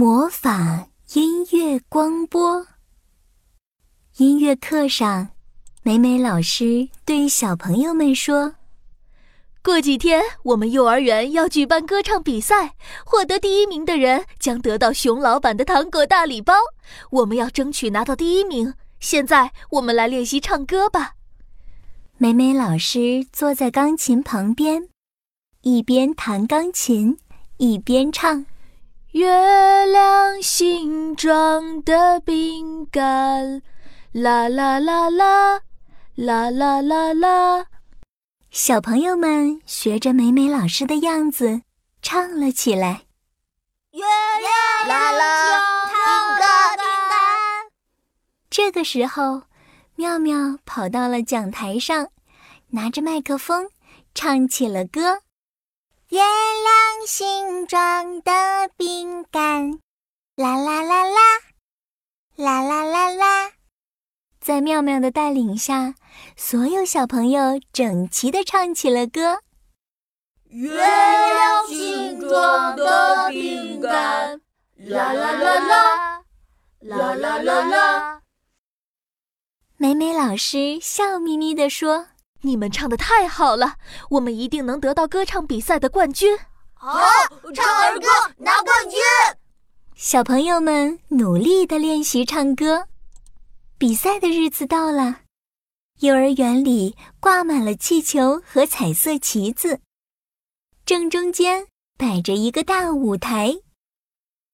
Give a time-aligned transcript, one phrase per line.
[0.00, 2.68] 魔法音乐光波。
[4.18, 5.30] 音乐课上，
[5.82, 8.54] 美美老师对小朋友们说
[9.60, 16.54] ：“过几天我们幼儿园要举办歌唱比赛，获得第一名的人将得到熊老板的糖果大礼包。
[17.10, 18.74] 我们要争取拿到第一名。
[19.00, 21.14] 现在，我们来练习唱歌吧。”
[22.18, 24.88] 美美老师坐在钢琴旁边，
[25.62, 27.18] 一边弹钢琴，
[27.56, 28.46] 一边唱
[29.18, 33.60] ：“月亮形状的饼干。”
[34.14, 35.60] 啦啦啦啦，
[36.14, 37.66] 啦啦啦啦！
[38.52, 41.62] 小朋友们学着美美老师的样子
[42.00, 43.06] 唱了起来。
[43.90, 45.96] 月亮啦啦，饼
[46.38, 47.18] 干饼干。
[48.48, 49.42] 这个时候，
[49.96, 52.10] 妙妙跑到了讲台上，
[52.68, 53.68] 拿着麦克风
[54.14, 55.22] 唱起了歌：
[56.10, 58.32] 月亮形状的
[58.78, 59.78] 饼干，
[60.36, 61.20] 啦啦啦啦，
[62.36, 63.52] 啦啦啦啦。
[64.40, 65.96] 在妙妙的带领下，
[66.34, 69.42] 所有小朋友整齐地唱起了歌。
[70.44, 74.40] 月亮形状的饼干，
[74.76, 76.22] 啦啦啦啦，
[76.80, 78.22] 啦啦啦啦。
[79.76, 82.06] 美美老师笑眯眯地说
[82.42, 83.76] ：“你们唱的太好了，
[84.10, 86.38] 我们一定能得到歌唱比赛的冠军。”
[86.74, 87.00] 好，
[87.54, 88.98] 唱儿歌拿冠军。
[89.96, 92.86] 小朋友们努力的练习唱歌。
[93.76, 95.22] 比赛的日子到了，
[96.00, 99.80] 幼儿园里挂满了气球和彩色旗子，
[100.86, 103.56] 正中间摆着一个大舞台。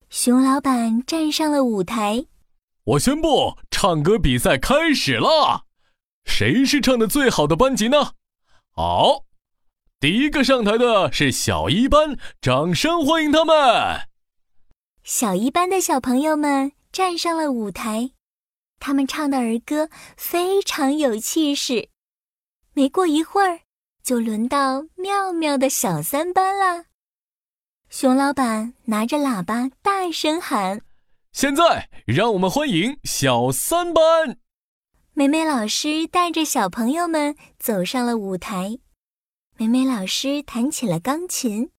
[0.08, 2.24] 熊老板站上了舞台，
[2.84, 5.63] 我宣布唱歌比赛开始了。
[6.24, 8.12] 谁是唱的最好的班级呢？
[8.70, 9.24] 好，
[10.00, 13.54] 第一个上台的是小一班，掌声欢迎他们。
[15.02, 18.10] 小一班的小朋友们站上了舞台。
[18.80, 21.88] 他们唱的儿歌非常有气势。
[22.72, 23.60] 没过一会儿，
[24.02, 26.86] 就轮到妙妙的小三班了。
[27.88, 30.82] 熊老板拿着喇叭大声喊
[31.32, 34.38] ：“现在让我们欢迎小三班！”
[35.16, 38.80] 美美老师带着小朋友们走上了舞台。
[39.56, 41.70] 美美老师弹起了钢琴，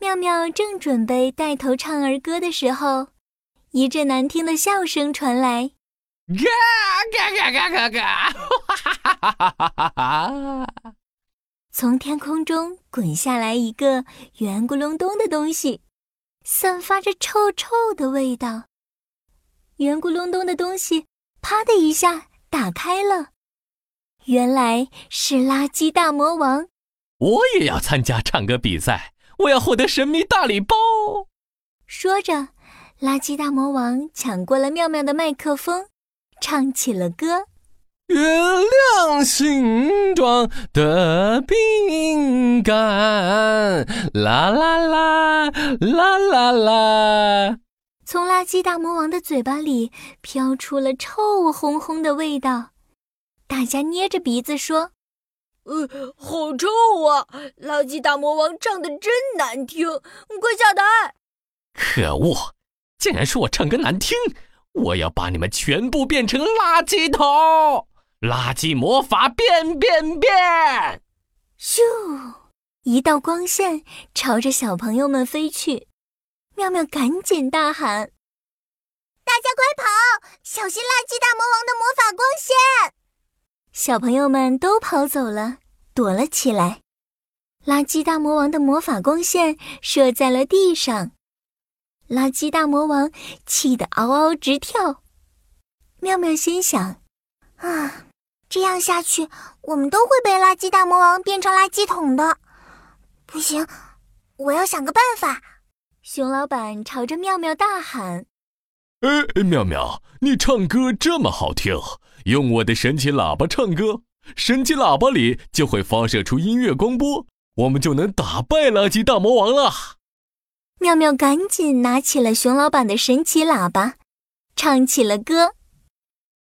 [0.00, 3.08] 妙妙正准备带头唱儿歌的时候，
[3.72, 5.72] 一阵难听的笑声传来。
[6.26, 8.30] 嘎嘎嘎嘎嘎嘎！
[8.32, 10.94] 哈哈哈哈哈哈哈！
[11.70, 14.06] 从天空中滚下来一个
[14.38, 15.82] 圆咕隆咚的东西，
[16.44, 18.64] 散发着臭臭的味道。
[19.76, 21.04] 圆咕隆咚的东西
[21.42, 23.30] 啪的一下打开了，
[24.26, 26.68] 原来是垃圾大魔王。
[27.18, 30.76] 我也要参加唱歌比赛，我要获得神秘大礼包。
[31.84, 32.50] 说着，
[33.00, 35.86] 垃圾大魔王抢过了妙妙的麦克风。
[36.40, 37.46] 唱起了歌，
[38.06, 45.50] 月亮形状的饼干，啦啦啦
[45.80, 47.58] 啦啦啦。
[48.06, 52.70] 从垃圾大魔王的嘴巴里飘出了臭烘烘的味道，
[53.46, 54.90] 大家捏着鼻子说
[55.64, 56.68] ：“呃，好臭
[57.06, 57.26] 啊！
[57.56, 61.14] 垃圾大魔王唱的真难听，快下台！”
[61.72, 62.54] 可恶，
[62.98, 64.16] 竟然说我唱歌难听！
[64.72, 67.88] 我要把你们全部变成垃圾桶！
[68.20, 71.02] 垃圾魔法变变变！
[71.58, 71.80] 咻！
[72.82, 73.82] 一道光线
[74.14, 75.88] 朝着小朋友们飞去，
[76.56, 78.10] 妙妙赶紧大喊
[79.24, 82.94] ：“大家快跑，小心垃圾大魔王的魔法光线！”
[83.72, 85.58] 小朋友们都跑走了，
[85.94, 86.80] 躲了起来。
[87.66, 91.10] 垃圾大魔王的魔法光线射在了地上。
[92.08, 93.10] 垃圾大魔王
[93.46, 95.02] 气得嗷嗷直跳，
[95.98, 97.02] 妙妙心想
[97.56, 98.06] ：“啊，
[98.48, 99.28] 这样下去，
[99.62, 102.38] 我们都会被垃圾大魔王变成垃圾桶的。
[103.26, 103.66] 不行，
[104.36, 105.42] 我要想个办法。”
[106.04, 108.26] 熊老板朝着妙妙大喊
[109.00, 111.74] ：“哎，妙妙，你唱歌这么好听，
[112.26, 114.02] 用我的神奇喇叭唱歌，
[114.36, 119.72] 神奇喇叭里就会发射出音乐光波，我们就能打败垃圾大魔王了。”
[120.78, 123.94] 妙妙赶紧拿起了熊老板的神奇喇叭，
[124.54, 125.54] 唱起了歌：“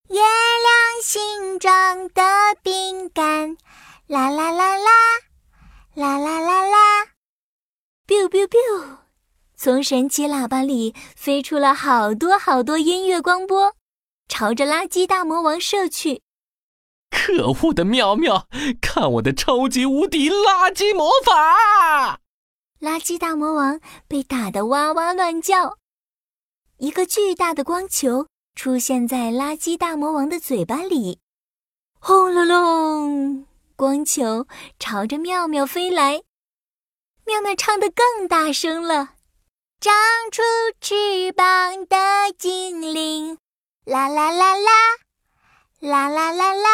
[0.09, 2.23] 月亮形状的
[2.63, 3.59] 饼干，
[4.07, 4.91] 啦啦啦啦，
[5.97, 7.05] 啦啦啦啦。
[8.09, 8.97] ”biu biu biu，
[9.63, 13.75] 从神奇喇叭里飞出了好多好多音乐光波，
[14.27, 16.23] 朝着垃圾大魔王射去。
[17.11, 18.49] 可恶的妙妙，
[18.81, 22.21] 看我的超级无敌垃圾魔法！
[22.81, 23.79] 垃圾大魔王
[24.09, 25.77] 被打得哇哇乱叫，
[26.79, 31.21] 一个巨大的光球出现在垃圾大魔王的嘴巴里，
[31.99, 33.47] 轰隆隆，
[33.77, 34.47] 光球
[34.79, 36.23] 朝着妙妙飞来。
[37.27, 39.17] 妙妙唱得更大声了
[39.81, 39.95] ：“长
[40.31, 40.43] 出
[40.79, 41.97] 翅膀的
[42.37, 43.39] 精灵，
[43.87, 44.71] 啦啦啦啦，
[45.81, 46.69] 啦啦啦啦。”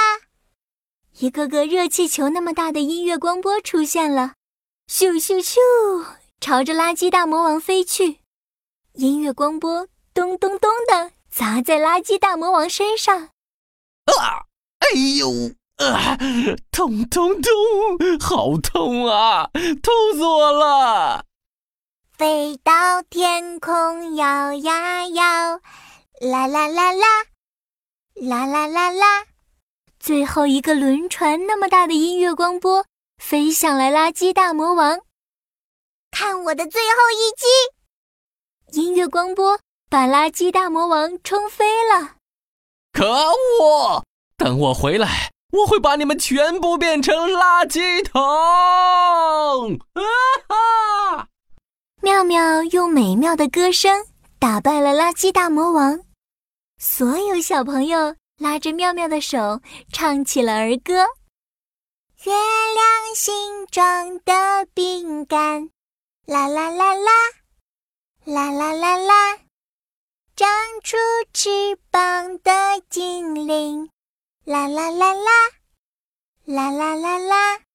[1.20, 4.34] 一个个热气球那么大的音乐光波出现了，
[4.90, 5.54] 咻咻咻，
[6.40, 8.18] 朝着垃圾大魔王飞去。
[8.94, 13.28] 音乐光波咚咚咚的砸在垃圾大魔王身上。
[14.06, 14.46] 啊！
[14.80, 15.52] 哎呦！
[15.76, 16.18] 啊！
[16.72, 17.52] 痛痛痛！
[18.18, 19.48] 好痛啊！
[19.80, 21.24] 痛死我了！
[22.18, 25.60] 飞到天空摇呀摇，
[26.20, 27.06] 啦啦啦啦，
[28.14, 29.26] 啦啦啦啦。
[30.00, 32.86] 最后一个轮船那么大的音乐光波
[33.22, 35.00] 飞向了，垃圾大魔王，
[36.10, 37.28] 看我的最后一
[38.72, 38.80] 击！
[38.80, 39.60] 音乐光波
[39.90, 42.14] 把垃圾大魔王冲飞了。
[42.94, 43.06] 可
[43.60, 44.02] 恶！
[44.38, 49.78] 等我回来，我会把你们全部变成垃圾桶！
[49.92, 50.00] 啊
[50.48, 51.28] 哈！
[52.06, 54.06] 妙妙用美妙的歌声
[54.38, 56.04] 打败了垃圾大魔王，
[56.78, 58.14] 所有小朋友。
[58.38, 59.60] 拉着妙妙的手，
[59.92, 61.04] 唱起了儿歌。
[62.22, 65.68] 月亮形状的饼干，
[66.26, 67.10] 啦啦啦啦，
[68.24, 69.38] 啦啦啦啦。
[70.36, 70.48] 长
[70.84, 70.96] 出
[71.32, 71.50] 翅
[71.90, 72.52] 膀的
[72.88, 73.90] 精灵，
[74.44, 75.30] 啦啦啦啦，
[76.44, 77.65] 啦啦啦啦。